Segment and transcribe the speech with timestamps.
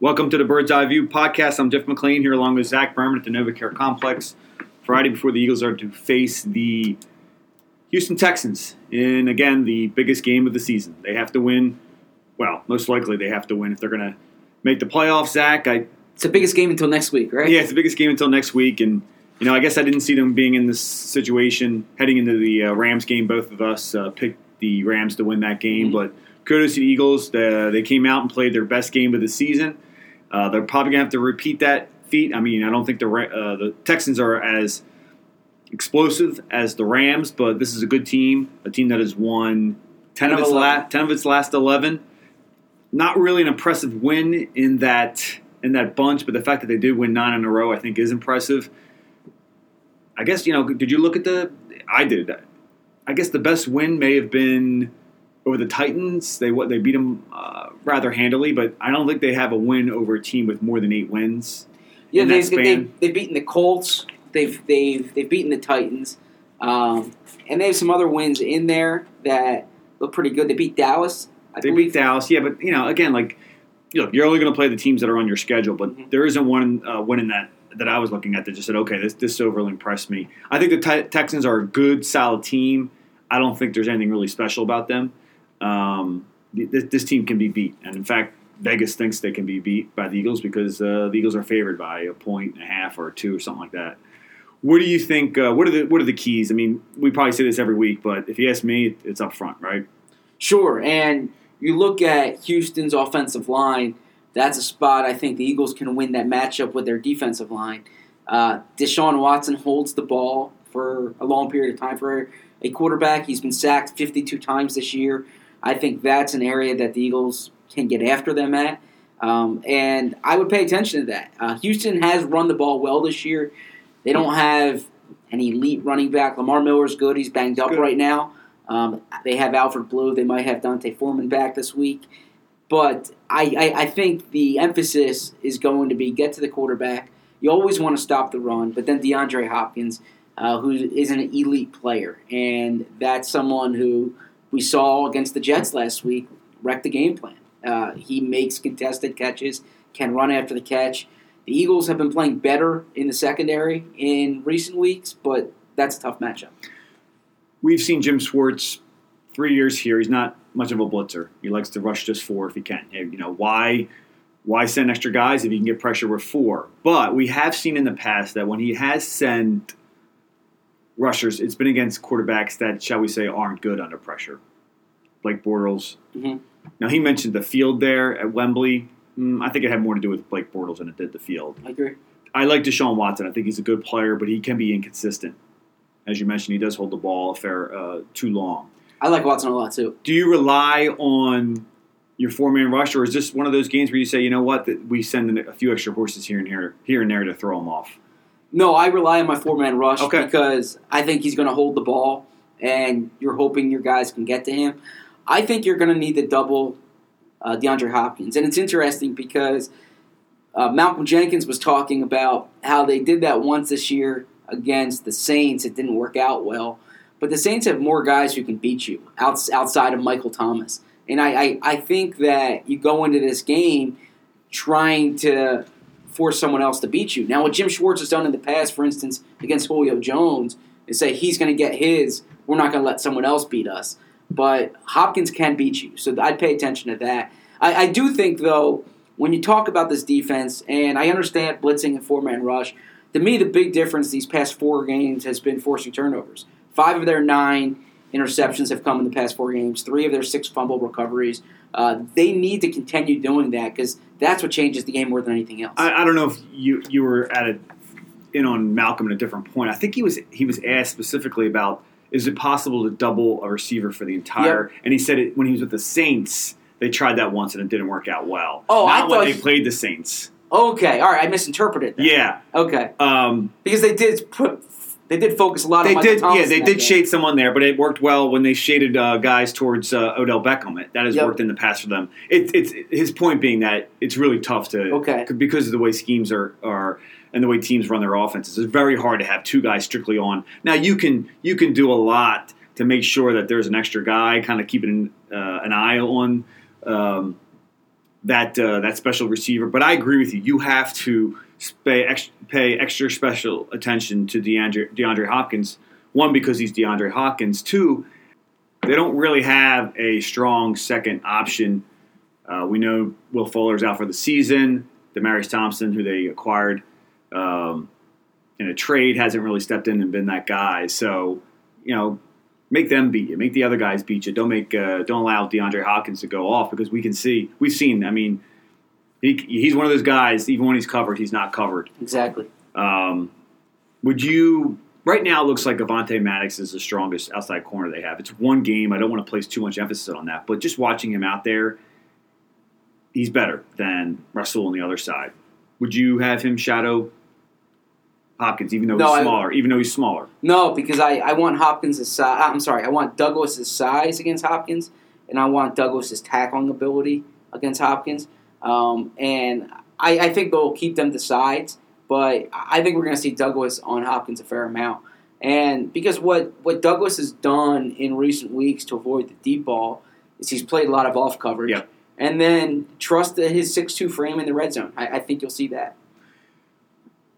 [0.00, 1.58] Welcome to the Bird's Eye View podcast.
[1.58, 4.36] I'm Jeff McLane here along with Zach Berman at the NovaCare Complex.
[4.82, 6.96] Friday before the Eagles are to face the
[7.90, 10.94] Houston Texans in, again, the biggest game of the season.
[11.02, 11.78] They have to win.
[12.38, 14.14] Well, most likely they have to win if they're going to
[14.62, 15.66] make the playoffs, Zach.
[15.66, 17.48] I, It's the biggest game until next week, right?
[17.48, 18.80] yeah, it's the biggest game until next week.
[18.80, 19.02] And,
[19.40, 22.64] you know, I guess I didn't see them being in this situation heading into the
[22.64, 23.26] uh, Rams game.
[23.26, 25.88] Both of us uh, picked the Rams to win that game.
[25.88, 25.92] Mhm.
[25.92, 27.30] But kudos to the Eagles.
[27.32, 29.76] The, they came out and played their best game of the season.
[30.30, 32.34] Uh, they're probably going to have to repeat that feat.
[32.34, 34.82] I mean, I don't think the uh, the Texans are as
[35.70, 39.76] explosive as the Rams, but this is a good team, a team that has won
[40.14, 42.00] ten of its last ten of its last eleven.
[42.90, 46.78] Not really an impressive win in that in that bunch, but the fact that they
[46.78, 48.70] did win nine in a row, I think, is impressive.
[50.16, 50.68] I guess you know.
[50.68, 51.52] Did you look at the?
[51.92, 52.30] I did.
[53.06, 54.90] I guess the best win may have been
[55.48, 56.38] over the Titans.
[56.38, 59.56] They what they beat them uh, rather handily, but I don't think they have a
[59.56, 61.66] win over a team with more than eight wins.
[62.10, 62.24] yeah.
[62.24, 64.06] They, that they, they've beaten the Colts.
[64.32, 66.18] They've they've they've beaten the Titans,
[66.60, 67.12] um,
[67.48, 69.66] and they have some other wins in there that
[69.98, 70.48] look pretty good.
[70.48, 71.28] They beat Dallas.
[71.54, 71.92] I They believe.
[71.92, 73.38] beat Dallas, yeah, but you know, again, like,
[73.94, 76.10] look, you're only going to play the teams that are on your schedule, but Mhm.
[76.10, 78.76] there isn't one uh, win in that that I was looking at that just said,
[78.76, 80.28] okay, this this overly impressed me.
[80.50, 82.90] I think the Te- Texans are a good, solid team.
[83.30, 85.12] I don't think there's anything really special about them.
[85.60, 89.46] Um, th- this, this team can be beat, and in fact, Vegas thinks they can
[89.46, 92.62] be beat by the Eagles because uh, the Eagles are favored by a point and
[92.62, 93.98] a half or two or something like that.
[94.62, 95.38] What do you think?
[95.38, 96.50] Uh, what are the what are the keys?
[96.50, 99.34] I mean, we probably say this every week, but if you ask me, it's up
[99.34, 99.86] front, right?
[100.38, 103.94] Sure, and you look at Houston's offensive line.
[104.34, 107.84] That's a spot I think the Eagles can win that matchup with their defensive line.
[108.26, 113.26] Uh, Deshaun Watson holds the ball for a long period of time for a quarterback.
[113.26, 115.24] He's been sacked 52 times this year.
[115.62, 118.80] I think that's an area that the Eagles can get after them at.
[119.20, 121.32] Um, and I would pay attention to that.
[121.40, 123.52] Uh, Houston has run the ball well this year.
[124.04, 124.86] They don't have
[125.32, 126.38] an elite running back.
[126.38, 127.16] Lamar Miller's good.
[127.16, 127.78] He's banged up Good.
[127.78, 128.32] right now.
[128.68, 130.14] Um, they have Alfred Blue.
[130.14, 132.02] They might have D'Onta Foreman back this week.
[132.68, 137.10] But I, I, I think the emphasis is going to be get to the quarterback.
[137.40, 140.00] You always want to stop the run, but then DeAndre Hopkins,
[140.36, 144.14] uh, who is an elite player, and that's someone who
[144.50, 146.28] we saw against the Jets last week
[146.62, 147.36] wreck the game plan.
[147.64, 151.08] Uh, he makes contested catches, can run after the catch.
[151.46, 156.00] The Eagles have been playing better in the secondary in recent weeks, but that's a
[156.00, 156.50] tough matchup.
[157.62, 158.80] We've seen Jim Schwartz
[159.34, 159.98] three years here.
[159.98, 161.28] He's not much of a blitzer.
[161.42, 162.86] He likes to rush just four if he can.
[162.92, 163.88] You know why?
[164.44, 166.68] Why send extra guys if you can get pressure with four?
[166.82, 169.74] But we have seen in the past that when he has sent
[170.98, 174.40] rushers, it's been against quarterbacks that, shall we say, aren't good under pressure.
[175.22, 175.96] Blake Bortles.
[176.16, 176.40] Mhm.
[176.80, 178.88] Now he mentioned the field there at Wembley.
[179.18, 181.18] Mm, I think it had more to do with Blake Bortles than it did the
[181.18, 181.58] field.
[181.64, 181.92] I agree.
[182.34, 183.26] I like Deshaun Watson.
[183.26, 185.34] I think he's a good player, but he can be inconsistent.
[186.06, 188.70] As you mentioned, he does hold the ball a fair uh, too long.
[189.00, 189.96] I like Watson a lot too.
[190.04, 191.66] Do you rely on
[192.16, 194.30] your four man rush, or is this one of those games where you say, you
[194.30, 197.10] know what, that we send in a few extra horses here and here, here and
[197.10, 197.98] there to throw them off?
[198.52, 200.24] No, I rely on my four man rush Okay.
[200.24, 202.26] because I think he's going to hold the ball,
[202.60, 204.80] and you're hoping your guys can get to him.
[205.26, 206.76] I think you're going to need to double
[207.42, 209.70] uh, DeAndre Hopkins, and it's interesting because
[210.54, 215.12] uh, Malcolm Jenkins was talking about how they did that once this year against the
[215.12, 215.64] Saints.
[215.66, 216.78] It didn't work out well,
[217.20, 220.80] but the Saints have more guys who can beat you outs- outside of Michael Thomas,
[221.06, 223.98] and I, I, I think that you go into this game
[224.50, 225.66] trying to
[226.18, 227.28] force someone else to beat you.
[227.28, 230.56] Now, what Jim Schwartz has done in the past, for instance, against Julio Jones,
[230.88, 232.22] is say he's going to get his.
[232.44, 233.98] We're not going to let someone else beat us.
[234.28, 237.32] But Hopkins can beat you, so I'd pay attention to that.
[237.60, 238.84] I, I do think, though,
[239.16, 242.74] when you talk about this defense, and I understand blitzing and four man rush,
[243.12, 246.46] to me, the big difference these past four games has been forcing turnovers.
[246.74, 247.84] Five of their nine
[248.14, 249.82] interceptions have come in the past four games.
[249.82, 251.42] Three of their six fumble recoveries.
[251.74, 255.32] Uh, they need to continue doing that because that's what changes the game more than
[255.34, 255.74] anything else.
[255.76, 257.58] I, I don't know if you you were at a,
[258.32, 259.70] in on Malcolm at a different point.
[259.70, 263.50] I think he was he was asked specifically about is it possible to double a
[263.50, 264.70] receiver for the entire?
[264.82, 266.56] And he said it when he was with the Saints.
[266.78, 268.64] They tried that once and it didn't work out well.
[268.68, 270.30] Oh, I Not when thought they he- played the Saints.
[270.50, 272.02] okay, all right, I misinterpreted that.
[272.02, 274.64] Yeah, Okay, um, because they did put
[275.08, 276.20] they did focus a lot they on Michael did.
[276.20, 276.86] Thomas Yeah, they did game.
[276.86, 280.42] shade someone there, but it worked well when they shaded uh, guys towards uh, Odell
[280.42, 280.80] Beckham.
[280.80, 281.26] It, that has Yep.
[281.26, 282.10] worked in the past for them.
[282.30, 285.26] It, it's his point being that it's really tough to Okay.
[285.36, 287.00] because of the way schemes are are
[287.32, 288.56] and the way teams run their offenses.
[288.58, 290.44] It's very hard to have two guys strictly on.
[290.64, 294.04] Now you can you can do a lot to make sure that there's an extra
[294.04, 296.44] guy, kind of keeping uh, an eye on
[296.84, 297.38] um,
[298.24, 299.66] that uh, that special receiver.
[299.66, 300.40] But I agree with you.
[300.42, 301.38] You have to
[301.84, 305.78] pay extra, pay extra special attention to DeAndre, DeAndre Hopkins.
[306.12, 307.62] One because he's DeAndre Hopkins.
[307.62, 308.06] Two,
[308.86, 311.84] they don't really have a strong second option.
[312.46, 314.88] Uh, we know Will Fuller's out for the season.
[315.14, 316.82] Demaryius Thompson, who they acquired
[317.32, 317.90] um,
[318.58, 320.86] in a trade, hasn't really stepped in and been that guy.
[320.86, 321.42] So,
[321.84, 322.18] you know,
[322.70, 324.32] make them beat you, make the other guys beat you.
[324.32, 327.72] Don't make, uh, don't allow DeAndre Hopkins to go off because we can see, we've
[327.72, 328.04] seen.
[328.04, 328.42] I mean,
[329.22, 330.48] he, he's one of those guys.
[330.48, 331.90] Even when he's covered, he's not covered.
[332.00, 332.46] Exactly.
[332.74, 333.30] Um,
[334.02, 334.78] would you?
[335.04, 338.20] Right now, it looks like Avonte Maddox is the strongest outside corner they have.
[338.20, 338.92] It's one game.
[338.92, 341.44] I don't want to place too much emphasis on that, but just watching him out
[341.44, 341.78] there,
[343.14, 345.32] he's better than Rasul on the other side.
[345.80, 347.10] Would you have him shadow
[348.38, 349.52] Hopkins, even though No, he's I- smaller?
[349.52, 352.40] Even though he's smaller, No, because I, I want Hopkins' size.
[352.42, 354.90] I'm sorry, I want Douglas's size against Hopkins,
[355.28, 358.28] and I want Douglas's tackling ability against Hopkins.
[358.62, 361.78] Um, and I, I think they'll keep them to sides,
[362.08, 365.04] but I think we're going to see Douglas on Hopkins a fair amount.
[365.40, 370.02] And because what, what Douglas has done in recent weeks to avoid the deep ball
[370.40, 371.70] is he's played a lot of off coverage.
[372.16, 374.92] And then trust his 6'2 frame in the red zone.
[374.96, 375.94] I, I think you'll see that.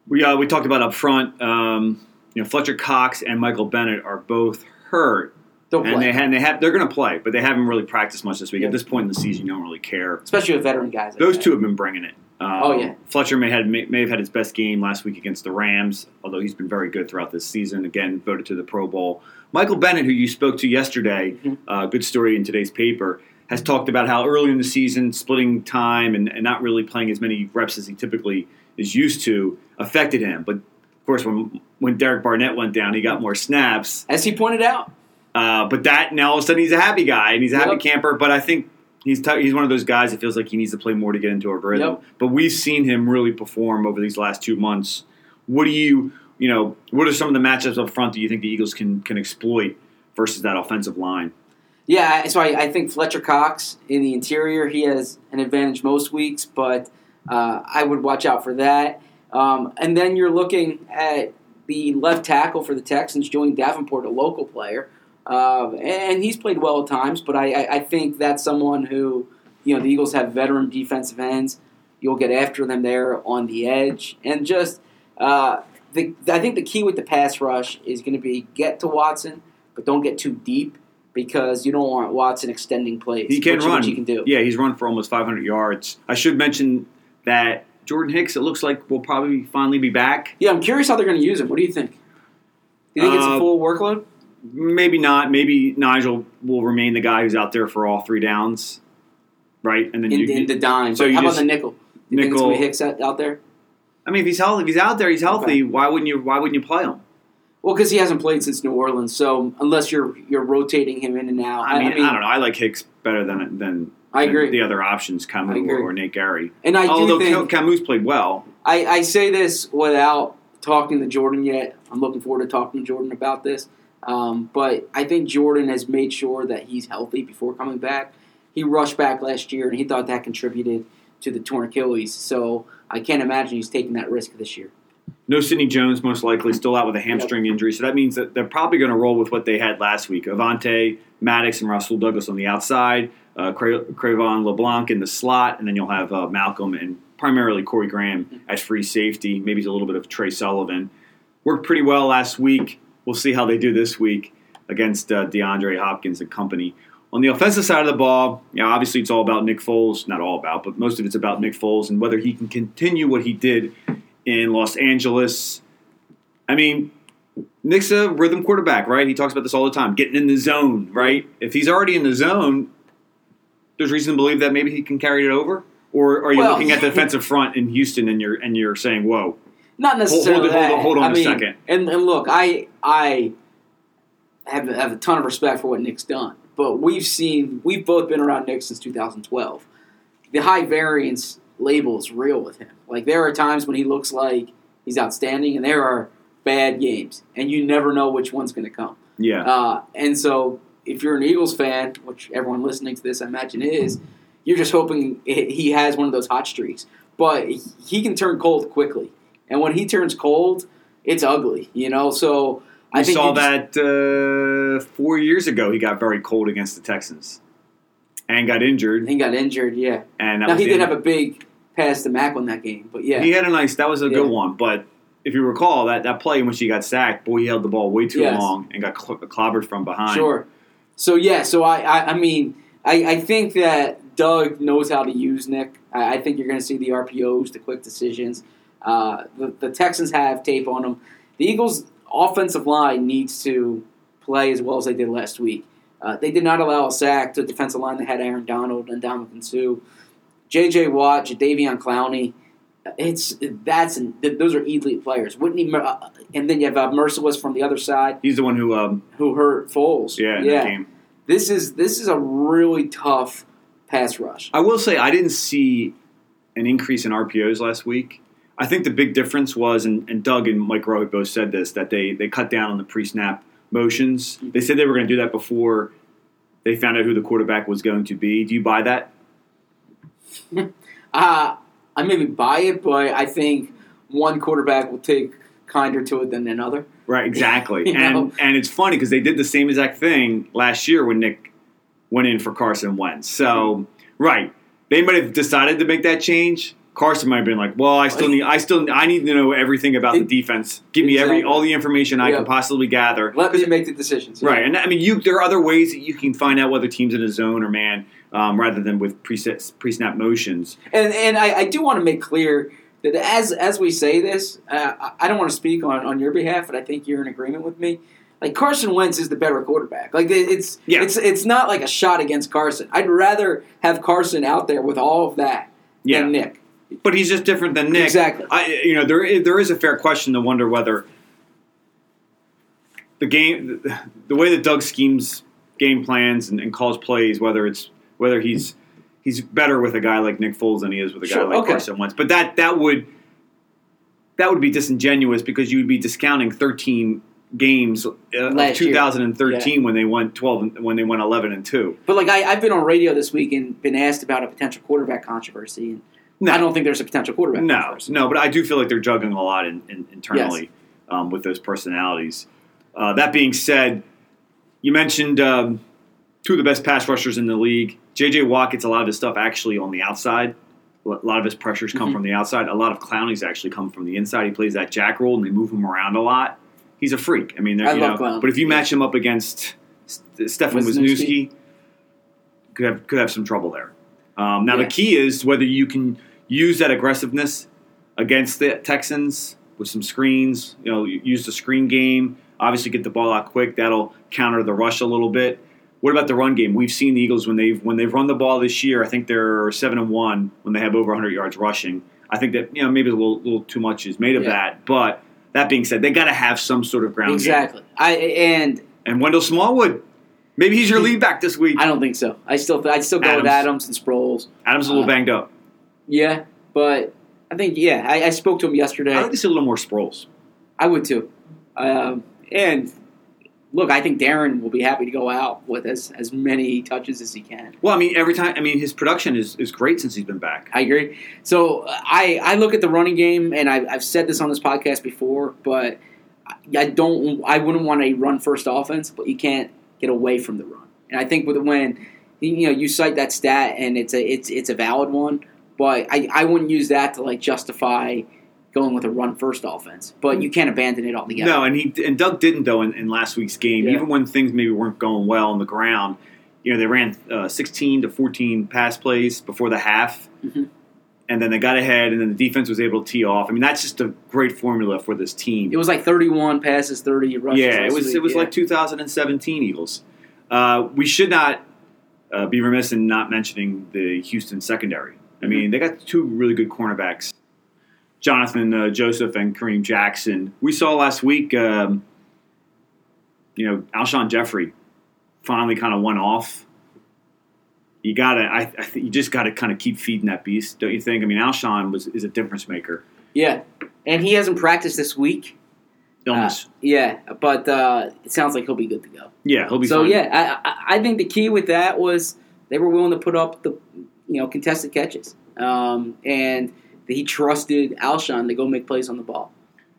[0.08, 1.40] we uh, we talked about up front.
[1.42, 5.34] Um, you know, Fletcher Cox and Michael Bennett are both hurt,
[5.70, 7.84] They'll and play, they and they have they're going to play, but they haven't really
[7.84, 8.62] practiced much this week.
[8.62, 8.66] Yeah.
[8.68, 10.16] At this point in the season, you don't really care.
[10.16, 11.12] especially with veteran guys.
[11.14, 11.42] Like Those that.
[11.44, 12.14] two have been bringing it.
[12.40, 12.94] Um, Oh, yeah.
[13.06, 16.06] Fletcher may had may, may have had his best game last week against the Rams,
[16.24, 17.84] although he's been very good throughout this season.
[17.84, 19.22] Again, voted to the Pro Bowl.
[19.52, 21.58] Michael Bennett, who you spoke to yesterday, Mhm.
[21.68, 25.62] uh, good story in today's paper, has talked about how early in the season, splitting
[25.62, 28.46] time and, and not really playing as many reps as he typically
[28.76, 30.42] is used to affected him.
[30.44, 34.04] But of course, when when Derek Barnett went down, he got more snaps.
[34.08, 34.90] As he pointed out,
[35.34, 37.56] Uh, but that now all of a sudden he's a happy guy and he's a
[37.58, 37.80] happy Yep.
[37.80, 38.14] camper.
[38.14, 38.68] But I think
[39.04, 41.12] he's t- he's one of those guys that feels like he needs to play more
[41.12, 41.88] to get into a rhythm.
[41.88, 42.02] Yep.
[42.18, 45.04] But we've seen him really perform over these last two months.
[45.46, 46.76] What do you you know?
[46.90, 49.16] What are some of the matchups up front that you think the Eagles can can
[49.18, 49.76] exploit
[50.16, 51.32] versus that offensive line?
[51.86, 56.12] Yeah, so I, I think Fletcher Cox in the interior, he has an advantage most
[56.12, 56.88] weeks, but
[57.28, 59.02] uh, I would watch out for that.
[59.32, 61.32] Um, and then you're looking at
[61.66, 64.88] the left tackle for the Texans, Julian Davenport, a local player.
[65.30, 69.28] Uh, and he's played well at times, but I, I, I think that's someone who,
[69.62, 71.60] you know, the Eagles have veteran defensive ends.
[72.00, 74.18] You'll get after them there on the edge.
[74.24, 74.80] And just,
[75.18, 75.60] uh,
[75.92, 78.88] the, I think the key with the pass rush is going to be get to
[78.88, 79.42] Watson,
[79.76, 80.76] but don't get too deep
[81.12, 83.26] because you don't want Watson extending plays.
[83.28, 83.84] He can run.
[83.84, 84.24] He can do.
[84.26, 85.98] Yeah, he's run for almost 500 yards.
[86.08, 86.86] I should mention
[87.24, 88.34] that Jordan Hicks.
[88.34, 90.34] It looks like will probably finally be back.
[90.40, 91.48] Yeah, I'm curious how they're going to use him.
[91.48, 91.92] What do you think?
[91.92, 91.96] Do
[92.94, 94.04] you think it's a Uh, full workload?
[94.42, 95.30] Maybe not.
[95.30, 98.80] Maybe Nigel will remain the guy who's out there for all three downs,
[99.62, 99.90] right?
[99.92, 100.96] And then In, you, in the dime.
[100.96, 101.74] so how about the nickel?
[102.08, 103.40] You nickel- Hicks out, there?
[104.06, 105.62] I mean, if he's healthy, if he's out there, he's healthy.
[105.62, 106.20] Why wouldn't you?
[106.20, 107.00] Why wouldn't you play him?
[107.62, 111.28] Well, because he hasn't played since New Orleans, so unless you're you're rotating him in
[111.28, 112.26] and out, I mean, I, don't know.
[112.26, 114.50] I like Hicks better than than I agree.
[114.50, 116.52] the other options, I Kamu or, or Nate Gerry.
[116.64, 118.46] And I do Although think Kamu played well.
[118.64, 121.76] I, I say this without talking to Jordan yet.
[121.92, 123.68] I'm looking forward to talking to Jordan about this.
[124.02, 128.14] Um, but I think Jordan has made sure that he's healthy before coming back.
[128.54, 130.86] He rushed back last year, and he thought that contributed
[131.20, 132.14] to the torn Achilles.
[132.14, 134.70] So I can't imagine he's taking that risk this year.
[135.28, 137.72] No Sidney Jones, most likely still out with a hamstring injury.
[137.72, 140.26] So that means that they're probably going to roll with what they had last week:
[140.26, 145.58] Avonte, Maddox, and Rasul Douglas on the outside, uh, Cra- Cre'Von LeBlanc in the slot,
[145.58, 149.38] and then you'll have uh, Malcolm and primarily Corey Graham as free safety.
[149.38, 150.90] Maybe a little bit of Tre Sullivan.
[151.44, 152.80] Worked pretty well last week.
[153.10, 154.32] We'll see how they do this week
[154.68, 156.76] against uh, DeAndre Hopkins and company.
[157.12, 160.06] On the offensive side of the ball, you know, obviously it's all about Nick Foles.
[160.06, 163.08] Not all about, but most of it's about Nick Foles and whether he can continue
[163.08, 163.74] what he did
[164.24, 165.60] in Los Angeles.
[166.48, 166.92] I mean,
[167.64, 169.08] Nick's a rhythm quarterback, right?
[169.08, 171.28] He talks about this all the time, getting in the zone, right?
[171.40, 172.70] If he's already in the zone,
[173.76, 175.64] there's reason to believe that maybe he can carry it over.
[175.92, 178.76] Or are you Well, looking at the defensive front in Houston and you're and you're
[178.76, 179.36] saying, "Whoa,
[179.80, 180.50] Not necessarily.
[180.50, 180.80] hold on- that.
[180.82, 181.54] hold on I a mean, second.
[181.66, 183.32] And, and look, I I
[184.46, 188.08] have have a ton of respect for what Nick's done, but we've seen we've both
[188.08, 189.66] been around Nick since 2012.
[190.32, 192.68] The high variance label is real with him.
[192.88, 194.48] Like there are times when he looks like
[194.84, 196.08] he's outstanding, and there are
[196.44, 198.96] bad games, and you never know which one's going to come.
[199.18, 203.26] yeah, Uh, and so, if you're an Eagles fan, which everyone listening to this I
[203.26, 203.98] imagine is,
[204.44, 206.86] you're just hoping he has one of those hot streaks.
[207.18, 207.48] But
[207.86, 209.12] he can turn cold quickly,
[209.50, 210.66] and when he turns cold,
[211.04, 211.68] it's ugly.
[211.74, 215.70] You know, so I we think saw just- that uh, four years ago.
[215.72, 217.40] He got very cold against the Texans,
[218.28, 219.08] and got injured.
[219.08, 219.76] He got injured.
[219.76, 220.02] Yeah.
[220.18, 223.22] And Now he did have a big pass to Mac on that game, but yeah.
[223.22, 223.74] He had a nice.
[223.76, 224.14] That was a Yeah.
[224.14, 224.54] good one.
[224.54, 224.84] But
[225.24, 227.68] if you recall that that play in which he got sacked, boy, he held the
[227.68, 228.40] ball way too Yes.
[228.40, 230.14] long and got cl- clobbered from behind.
[230.16, 230.46] Sure.
[230.96, 232.54] So yeah, so I, I, I mean,
[232.84, 235.78] I, I think that Doug knows how to use Nick.
[235.92, 238.42] I, I think you're going to see the RPOs, the quick decisions.
[238.82, 241.00] Uh, the, the Texans have tape on them.
[241.38, 243.86] The Eagles' offensive line needs to
[244.20, 245.66] play as well as they did last week.
[246.02, 248.88] Uh, they did not allow a sack to a defensive line that had Aaron Donald
[248.88, 249.80] and Ndamukong Suh.
[250.48, 250.88] J.J.
[250.88, 252.32] Watt, Jadeveon Clowney.
[252.96, 255.36] It's that's those are elite players.
[255.36, 258.56] Whitney, uh, and then you have uh, Mercilus from the other side He's the one
[258.56, 260.18] who, um, who hurt Foles.
[260.18, 260.52] yeah, in yeah.
[260.52, 260.86] that game.
[261.26, 263.44] This is this is a really tough
[263.86, 264.50] pass rush.
[264.54, 265.94] I will say I didn't see
[266.56, 268.22] an increase in RPOs last week.
[268.60, 271.72] I think the big difference was, and, and Doug and Mike Groh both said this,
[271.72, 274.38] that they, they cut down on the pre-snap motions.
[274.42, 275.92] They said they were going to do that before
[276.64, 278.44] they found out who the quarterback was going to be.
[278.44, 279.12] Do you buy that?
[281.12, 281.56] Uh,
[281.96, 283.74] I maybe buy it, but I think
[284.06, 285.32] one quarterback will take
[285.66, 286.86] kinder to it than another.
[287.08, 287.82] Right, exactly.
[287.88, 288.32] You and know?
[288.38, 291.52] and it's funny because they did the same exact thing last year when Nick
[292.10, 293.28] went in for Carson Wentz.
[293.28, 293.88] So
[294.18, 294.54] right,
[294.88, 296.76] they might have decided to make that change.
[296.94, 299.52] Carson might have been like, "Well, I still need, I still, I need to know
[299.52, 300.82] everything about the defense.
[300.92, 302.36] Give me every all the information I Yeah.
[302.36, 304.42] can possibly gather." Let me make the decisions.
[304.42, 306.88] Right, and I mean, you there are other ways that you can find out whether
[306.88, 310.76] teams in a zone or man, um, rather than with preset pre-snap motions.
[310.92, 312.70] And and I, I do want to make clear
[313.02, 316.18] that as as we say this, uh, I- I don't want to speak on, on
[316.20, 318.00] your behalf, but I think you're in agreement with me.
[318.42, 320.12] Like Carson Wentz is the better quarterback.
[320.12, 321.02] Like it's Yeah.
[321.02, 322.88] it's it's not like a shot against Carson.
[322.90, 325.70] I'd rather have Carson out there with all of that
[326.04, 326.59] Yeah, than Nick.
[327.02, 328.04] But he's just different than Nick.
[328.04, 328.46] Exactly.
[328.50, 331.06] I, you know, there is, there is a fair question to wonder whether
[333.18, 333.82] the game,
[334.28, 335.42] the way that Doug schemes
[335.78, 338.74] game plans and, and calls plays, whether it's whether he's
[339.22, 341.44] he's better with a guy like Nick Foles than he is with a guy Sure,
[341.46, 341.72] like okay.
[341.72, 342.14] Carson Wentz.
[342.14, 343.06] But that that would
[344.36, 347.22] that would be disingenuous because you would be discounting 13
[347.56, 348.90] games uh, of Last year.
[348.90, 351.98] 2013 when they went 12 when they went 11 and 2.
[352.06, 354.82] But like I, I've been on radio this week and been asked about a potential
[354.86, 356.02] quarterback controversy, and
[356.40, 356.52] No.
[356.52, 357.62] I don't think there's a potential quarterback.
[357.62, 360.70] No, no, but I do feel like they're juggling a lot in, in, internally
[361.08, 362.46] um, with those personalities.
[362.94, 364.02] Uh, that being said,
[364.80, 365.80] you mentioned um,
[366.42, 367.98] two of the best pass rushers in the league.
[368.14, 368.42] J.J.
[368.42, 370.54] Watt gets a lot of his stuff actually on the outside.
[371.04, 372.12] A lot of his pressures come Mhm.
[372.14, 372.68] from the outside.
[372.68, 374.44] A lot of Clowney's actually come from the inside.
[374.46, 376.58] He plays that jack role and they move him around a lot.
[376.98, 377.54] He's a freak.
[377.58, 378.40] I mean, they're- I you love know, Clowney.
[378.40, 379.74] but if you match him up against
[380.06, 381.48] St- Stefan Wisniewski.
[381.48, 381.50] Wisniewski,
[382.74, 383.92] could have could have some trouble there.
[384.36, 384.84] Um, now Yeah.
[384.84, 386.18] the key is whether you can
[386.50, 387.68] use that aggressiveness
[388.18, 390.76] against the Texans with some screens.
[390.84, 392.36] You know, use the screen game.
[392.58, 393.76] Obviously, get the ball out quick.
[393.76, 395.58] That'll counter the rush a little bit.
[396.00, 396.74] What about the run game?
[396.74, 399.02] We've seen the Eagles when they've when they've run the ball this year.
[399.04, 402.02] I think they're seven and one when they have over 100 yards rushing.
[402.30, 404.50] I think that you know maybe a little, little too much is made of Yeah.
[404.50, 404.84] that.
[404.86, 407.36] But that being said, they got to have some sort of ground game.
[407.36, 407.82] exactly.
[407.96, 410.02] I and And Wendell Smallwood,
[410.56, 411.76] maybe he's your lead back this week.
[411.78, 412.36] I don't think so.
[412.46, 413.84] I still I still go with Adams.
[413.84, 414.46] Adams and Sproles.
[414.64, 415.50] Adam's is a little Uh, banged up.
[416.10, 417.14] Yeah, but
[417.50, 418.04] I think yeah.
[418.06, 419.14] I, I spoke to him yesterday.
[419.14, 420.26] I like to see a little more Sproles.
[420.78, 421.32] I would too.
[421.76, 422.92] Um, and
[423.72, 427.20] look, I think Darren will be happy to go out with as, as many touches
[427.20, 427.76] as he can.
[427.80, 428.54] Well, I mean, every time.
[428.56, 430.70] I mean, his production is, is great since he's been back.
[430.72, 431.18] I agree.
[431.42, 434.60] So I, I look at the running game, and I, I've said this on this
[434.60, 435.98] podcast before, but
[436.76, 437.42] I don't.
[437.46, 440.88] I wouldn't want a run first offense, but you can't get away from the run.
[441.10, 442.04] And I think with when
[442.40, 445.44] you know you cite that stat, and it's a it's it's a valid one,
[445.80, 448.20] but I, I wouldn't use that to like justify
[448.74, 450.12] going with a run first offense.
[450.20, 451.50] But you can't abandon it altogether.
[451.50, 453.86] No, and he and Doug didn't though in, in last week's game.
[453.86, 453.94] Yeah.
[453.94, 456.18] Even when things maybe weren't going well on the ground,
[456.64, 460.68] you know, they ran uh, 16 to 14 pass plays before the half, Mhm.
[461.30, 463.48] and then they got ahead, and then the defense was able to tee off.
[463.48, 465.72] I mean, that's just a great formula for this team.
[465.72, 467.58] It was like 31 passes, 30 rushes.
[467.58, 468.40] yeah, it was week, it was yeah.
[468.40, 470.02] like 2017 Eagles.
[470.50, 471.62] Uh, we should not
[472.30, 475.14] uh, be remiss in not mentioning the Houston secondary.
[475.42, 477.32] I mean, they got two really good cornerbacks,
[478.20, 480.52] Jonathan uh, Joseph and Kareem Jackson.
[480.60, 482.04] We saw last week, um,
[483.56, 484.72] you know, Alshon Jeffery
[485.42, 486.66] finally kind of went off.
[488.02, 490.92] You gotta, I, I think you just gotta kind of keep feeding that beast, don't
[490.92, 491.22] you think?
[491.22, 493.04] I mean, Alshon was is a difference maker.
[493.34, 493.62] Yeah,
[494.06, 495.56] and he hasn't practiced this week.
[496.26, 499.30] Illness, Uh, yeah, but uh, it sounds like he'll be good to go.
[499.44, 500.10] yeah, he'll be So fine.
[500.10, 502.36] yeah, I, I, I think the key with that was
[502.68, 503.78] they were willing to put up the
[504.30, 506.72] you know contested catches, um, and
[507.06, 509.52] he trusted Alshon to go make plays on the ball.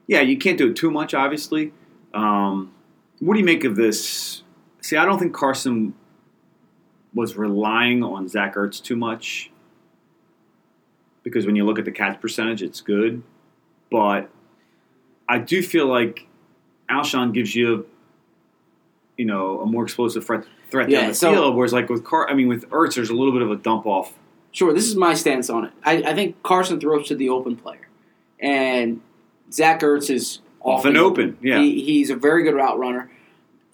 [0.08, 1.74] Yeah, you can't do it too much, obviously.
[2.14, 2.74] Um,
[3.20, 4.44] what do you make of this?
[4.82, 5.94] See, I don't think Carson
[7.14, 9.52] was relying on Zach Ertz too much
[11.24, 13.22] because when you look at the catch percentage, it's good,
[13.92, 14.30] but
[15.30, 16.28] I do feel like
[16.90, 17.86] Alshon gives you,
[19.18, 21.56] you know, a more explosive threat, threat Yeah, down the so- field.
[21.56, 23.86] Whereas like with Car, I mean with Ertz, there's a little bit of a dump
[23.86, 24.14] off.
[24.52, 25.74] Sure, this is my stance on it.
[25.84, 27.88] I, I think Carson throws to the open player,
[28.40, 29.02] and
[29.52, 31.60] Zach Ertz is Often open, yeah.
[31.60, 33.10] He, he's a very good route runner.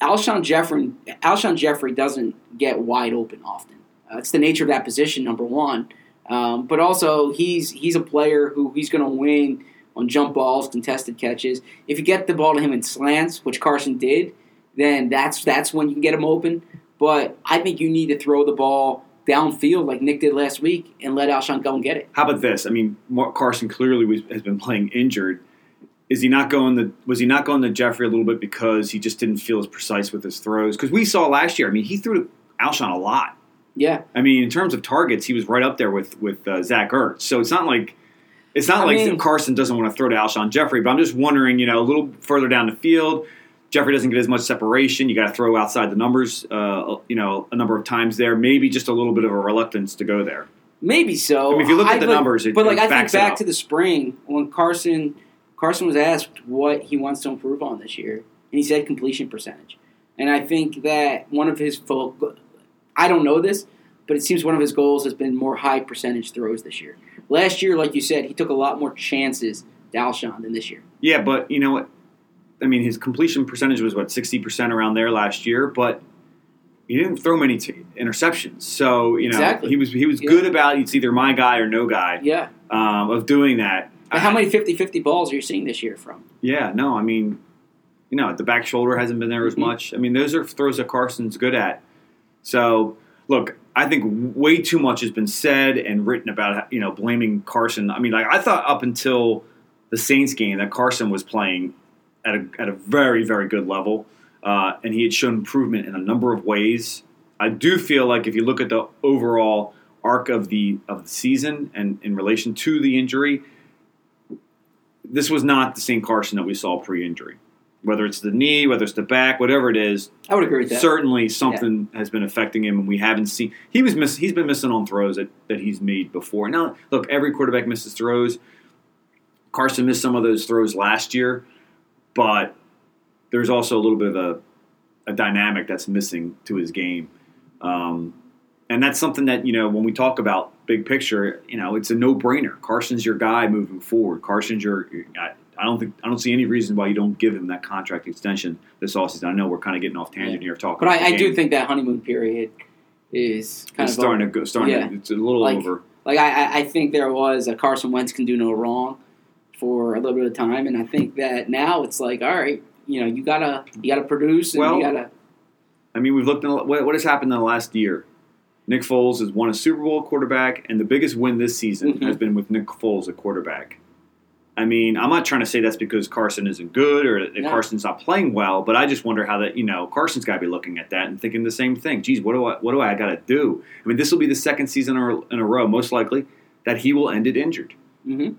[0.01, 0.91] Alshon Jeffery,
[1.21, 3.75] Alshon Jeffery doesn't get wide open often.
[4.11, 5.89] Uh, it's the nature of that position, number one.
[6.29, 9.65] Um, but also, he's he's a player who he's going to win
[9.95, 11.61] on jump balls, contested catches.
[11.87, 14.33] If you get the ball to him in slants, which Carson did,
[14.77, 16.61] then that's that's when you can get him open.
[16.99, 20.95] But I think you need to throw the ball downfield like Nick did last week
[21.01, 22.09] and let Alshon go and get it.
[22.13, 22.65] How about this?
[22.65, 25.43] I mean, Mark Carson clearly was, has been playing injured.
[26.09, 26.91] Is he not going the?
[27.05, 29.67] Was he not going to Jeffery a little bit because he just didn't feel as
[29.67, 30.77] precise with his throws?
[30.77, 31.67] Because we saw last year.
[31.67, 32.29] I mean, he threw to
[32.61, 33.37] Alshon a lot.
[33.75, 36.63] Yeah, I mean, in terms of targets, he was right up there with with uh,
[36.63, 37.21] Zach Ertz.
[37.23, 37.95] So it's not like
[38.55, 40.79] it's not I like mean- Carson doesn't want to throw to Alshon Jeffery.
[40.79, 43.27] But I'm just wondering, you know, a little further down the field,
[43.69, 45.09] Jeffery doesn't get as much separation.
[45.09, 48.35] You got to throw outside the numbers, uh, you know, a number of times there.
[48.35, 50.47] Maybe just a little bit of a reluctance to go there.
[50.79, 51.47] maybe so.
[51.49, 53.43] I mean, if you look at the numbers, it- but like I think back to
[53.43, 55.15] the spring when Carson
[55.57, 58.23] Carson was asked what he wants to improve on this year, and
[58.59, 59.77] he said completion percentage.
[60.19, 62.13] And I think that one of his fo-
[62.95, 63.65] I don't know this,
[64.07, 66.95] but it seems one of his goals has been more high percentage throws this year.
[67.27, 70.69] Last year, like you said, he took a lot more chances to Alshon than this
[70.69, 70.83] year.
[71.01, 71.89] Yeah, but you know what?
[72.61, 76.01] I mean, his completion percentage was what sixty percent around there last year, but
[76.87, 78.63] he didn't throw many t- interceptions.
[78.63, 79.69] So you know, Exactly.
[79.69, 80.29] he was he was Yeah.
[80.29, 82.47] good about it's either my guy or no guy Yeah.
[82.71, 83.91] um, of doing that.
[84.09, 86.23] But how many 50-50 balls are you seeing this year from?
[86.39, 87.39] Yeah, no, I mean,
[88.09, 89.59] you know, the back shoulder hasn't been there as Mhm.
[89.59, 89.93] much.
[89.93, 91.83] I mean, those are throws that Carson's good at.
[92.41, 92.95] So,
[93.27, 97.41] look, I think way too much has been said and written about, you know, blaming
[97.41, 97.91] Carson.
[97.91, 99.43] I mean, like I thought up until
[99.89, 101.73] the Saints game that Carson was playing
[102.27, 104.05] at a at a very very good level,
[104.43, 107.03] uh, and he had shown improvement in a number of ways.
[107.39, 111.09] I do feel like if you look at the overall arc of the of the
[111.09, 113.43] season and in relation to the injury,
[115.03, 117.37] this was not the same Carson that we saw pre-injury.
[117.83, 120.69] Whether it's the knee, whether it's the back, whatever it is, I would agree with
[120.69, 120.81] that.
[120.81, 123.53] certainly something has been affecting him, and we haven't seen.
[123.69, 126.49] He was miss, he's been missing on throws that, that he's made before.
[126.49, 128.39] Now, look, every quarterback misses throws.
[129.51, 131.45] Carson missed some of those throws last year,
[132.17, 132.55] but
[133.31, 137.09] there's also a little bit of a, a dynamic that's missing to his game.
[137.61, 138.13] Um,
[138.69, 141.91] and that's something that, you know, when we talk about big picture, you know, it's
[141.91, 142.59] a no brainer.
[142.61, 144.21] Carson's your guy moving forward.
[144.23, 147.35] Carson's your, I, I don't think, I don't see any reason why you don't give
[147.35, 149.25] him that contract extension this offseason.
[149.25, 151.33] I know we're kind of getting off tangent here talking But about I, I do
[151.35, 152.51] think that honeymoon period
[153.13, 154.31] is kind it's of starting over.
[154.33, 154.87] to go, starting Yeah.
[154.87, 155.83] to, it's a little Like- over.
[156.03, 158.97] Like I, I- I think there was a Carson Wentz can do no wrong
[159.57, 162.61] for a little bit of time, and I think that now it's like, all right,
[162.85, 165.09] you know, you gotta you gotta produce and Well, you gotta
[165.95, 168.05] I mean, we've looked at what, what has happened in the last year.
[168.67, 172.03] Nick Foles has won a Super Bowl quarterback, and the biggest win this season Mhm.
[172.03, 173.79] has been with Nick Foles at quarterback.
[174.57, 177.49] I mean, I'm not trying to say that's because Carson isn't good or that No.
[177.49, 180.39] Carson's not playing well, but I just wonder how that you know Carson's got to
[180.39, 182.01] be looking at that and thinking the same thing.
[182.01, 183.63] Geez, what do I what do I got to do?
[183.83, 186.25] I mean, this will be the second season in a- in a row, most likely,
[186.65, 187.73] that he will end it injured.
[188.05, 188.33] mm-hmm.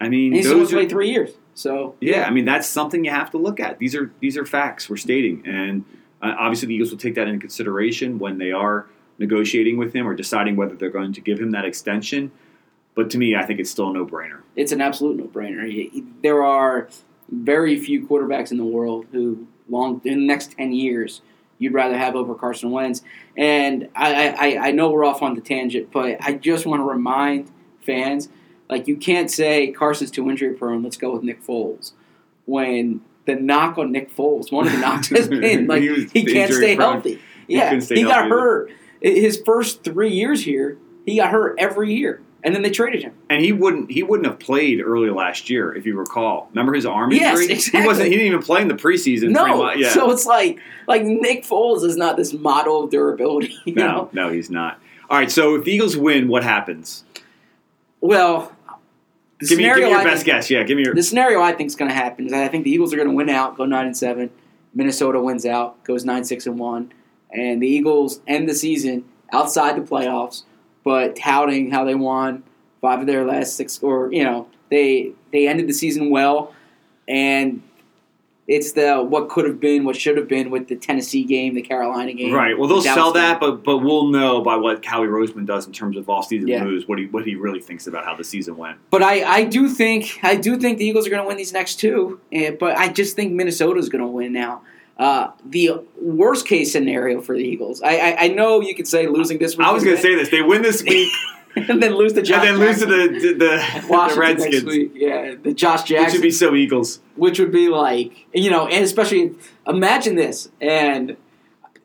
[0.00, 1.30] I mean, and he's only those are, played three years.
[1.54, 3.78] So yeah, I mean that's something you have to look at.
[3.78, 5.84] These are these are facts we're stating, and
[6.20, 8.86] uh, obviously the Eagles will take that into consideration when they are
[9.18, 12.32] negotiating with him or deciding whether they're going to give him that extension.
[12.94, 14.40] But to me, I think it's still a no brainer.
[14.56, 16.04] it's an absolute no brainer.
[16.22, 16.88] There are
[17.30, 21.22] very few quarterbacks in the world who long in the next ten years
[21.58, 23.02] you'd rather have over Carson Wentz.
[23.36, 26.84] And I, I, I know we're off on the tangent, but I just want to
[26.84, 28.28] remind fans
[28.74, 30.82] like you can't say Carson's too injury prone.
[30.82, 31.92] Let's go with Nick Foles
[32.46, 36.24] when the knock on Nick Foles, one of the knocks has been like He he
[36.24, 36.94] can't stay prone.
[36.94, 37.20] healthy.
[37.46, 38.30] Yeah, stay he got healthy.
[38.30, 38.70] hurt.
[39.00, 43.12] His first three years here, he got hurt every year, and then they traded him.
[43.30, 46.48] And he wouldn't he wouldn't have played early last year if you recall.
[46.52, 47.54] Remember his arm Yes, injury?
[47.54, 47.80] exactly.
[47.82, 48.06] He wasn't.
[48.08, 49.30] He didn't even play in the preseason.
[49.30, 49.90] No, yeah.
[49.90, 50.58] so it's like
[50.88, 53.54] like Nick Foles is not this model of durability.
[53.66, 54.80] You no, know, no, he's not.
[55.10, 55.30] All right.
[55.30, 57.04] So if the Eagles win, what happens?
[58.00, 58.53] well,
[59.40, 60.50] the Give me, give scenario me your I best think, guess.
[60.50, 60.94] Yeah, give me your.
[60.94, 63.08] the scenario I think is going to happen is I think the Eagles are going
[63.08, 64.30] to win out, go nine and seven.
[64.74, 66.92] Minnesota wins out, goes nine six and one,
[67.30, 70.42] and the Eagles end the season outside the playoffs,
[70.82, 72.42] but touting how they won
[72.80, 76.54] five of their last six, or you know they they ended the season well,
[77.08, 77.62] and
[78.46, 81.62] It's the what could have been, what should have been with the Tennessee game, the
[81.62, 82.32] Carolina game.
[82.34, 82.58] Right.
[82.58, 83.22] Well, they'll the sell game.
[83.22, 86.62] that, but but we'll know by what Howie Roseman does in terms of off-season Yeah.
[86.62, 88.76] moves, what he what he really thinks about how the season went.
[88.90, 91.54] But I, I do think I do think the Eagles are going to win these
[91.54, 92.20] next two.
[92.32, 94.62] eh, but I just think Minnesota's going to win now.
[94.98, 97.82] Uh, the worst case scenario for the Eagles.
[97.82, 99.66] I, I, I know you could say losing this week.
[99.66, 101.10] I was going to say this: they win this week
[101.68, 103.12] and then lose to and Josh then lose to Jackson.
[103.12, 103.32] the the,
[103.88, 104.92] the, the Redskins, next week.
[104.94, 107.00] Yeah, the Josh Jackson, which Jackson, would be so Eagles.
[107.16, 109.34] which would be like you know, and especially
[109.66, 111.16] imagine this and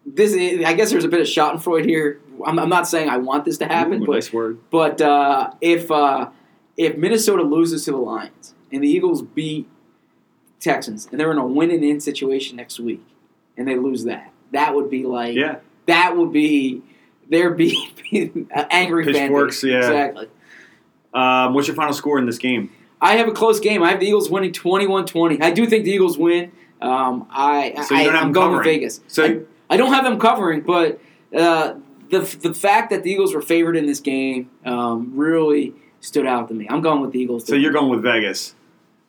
[0.06, 0.34] this.
[0.66, 2.20] I guess there's a bit of Schadenfreude here.
[2.46, 4.60] I'm, I'm not saying I want this to happen, Ooh, but nice word.
[4.72, 6.30] But uh, if uh,
[6.78, 9.68] if Minnesota loses to the Lions and the Eagles beat
[10.60, 13.04] Texans and they're in a win and in situation next week
[13.58, 15.58] and they lose that, that would be like Yeah.
[15.88, 16.82] that would be
[17.30, 17.94] there'd be,
[18.70, 19.72] angry fan Pitchforks, base.
[19.72, 19.78] yeah.
[19.80, 20.28] Exactly.
[21.14, 22.72] Um, what's your final score in this game?
[23.02, 23.82] I have a close game.
[23.82, 25.42] I have the Eagles winning 21-20.
[25.42, 26.52] I do think the Eagles win.
[26.82, 28.80] Um, I, So you I don't have I'm them going with covering.
[28.80, 29.02] Vegas.
[29.08, 29.40] So- I,
[29.74, 31.00] I don't have them covering, but
[31.36, 31.76] uh,
[32.10, 36.48] the the fact that the Eagles were favored in this game um, really stood out
[36.48, 36.66] to me.
[36.68, 37.46] I'm going with the Eagles.
[37.46, 38.56] So you're going with Vegas.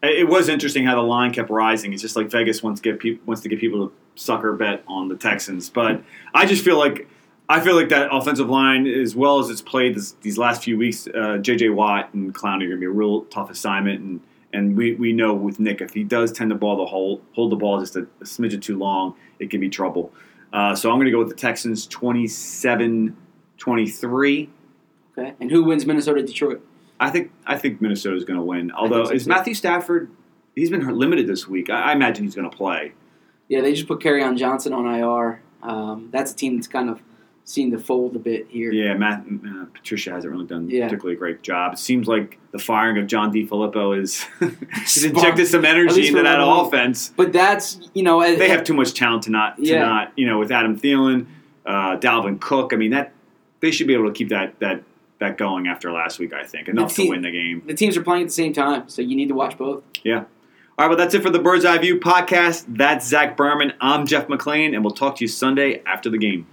[0.02, 1.94] It was interesting how the line kept rising.
[1.94, 5.08] It's just like Vegas wants to get wants to get people to sucker bet on
[5.08, 6.02] the Texans, but
[6.34, 7.08] I just feel like
[7.50, 10.78] I feel like that offensive line, as well as it's played this, these last few
[10.78, 11.70] weeks, uh, J.J.
[11.70, 14.20] Watt and Clowney are going to be a real tough assignment, and
[14.52, 17.50] and we, we know with Nick if he does tend to ball the hold hold
[17.50, 20.12] the ball just a, a smidge too long, it can be trouble.
[20.52, 24.48] Uh, so I'm going to go with the Texans 27-23.
[25.18, 25.34] okay.
[25.40, 26.64] And who wins Minnesota Detroit?
[27.00, 28.70] I think I think Minnesota is going to win.
[28.70, 29.30] Although so is too.
[29.30, 30.08] Matthew Stafford?
[30.54, 31.68] He's been limited this week.
[31.68, 32.92] I, I imagine he's going to play.
[33.48, 35.42] Yeah, they just put on Johnson on IR.
[35.64, 37.02] Um, that's a team that's kind of
[37.50, 38.72] seen the fold a bit here.
[38.72, 40.84] Yeah, Matt, uh, Patricia hasn't really done Yeah.
[40.86, 41.72] particularly a great job.
[41.74, 44.22] It seems like the firing of John DeFilippo is
[44.70, 47.12] has injected some energy into that one offense.
[47.16, 49.80] But that's you know They have too much talent to not to Yeah.
[49.84, 51.26] not you know with Adam Thielen,
[51.66, 52.72] uh, Dalvin Cook.
[52.72, 53.12] I mean that
[53.60, 54.82] they should be able to keep that that
[55.18, 56.32] that going after last week.
[56.32, 57.62] I think enough team- to win the game.
[57.66, 59.82] the teams are playing at the same time, so you need to watch both.
[60.02, 60.24] Yeah.
[60.78, 62.64] All right, well, that's it for the Bird's Eye View podcast.
[62.68, 63.74] That's Zach Berman.
[63.82, 66.46] I'm Jeff McLane, and we'll talk to you Sunday after the game.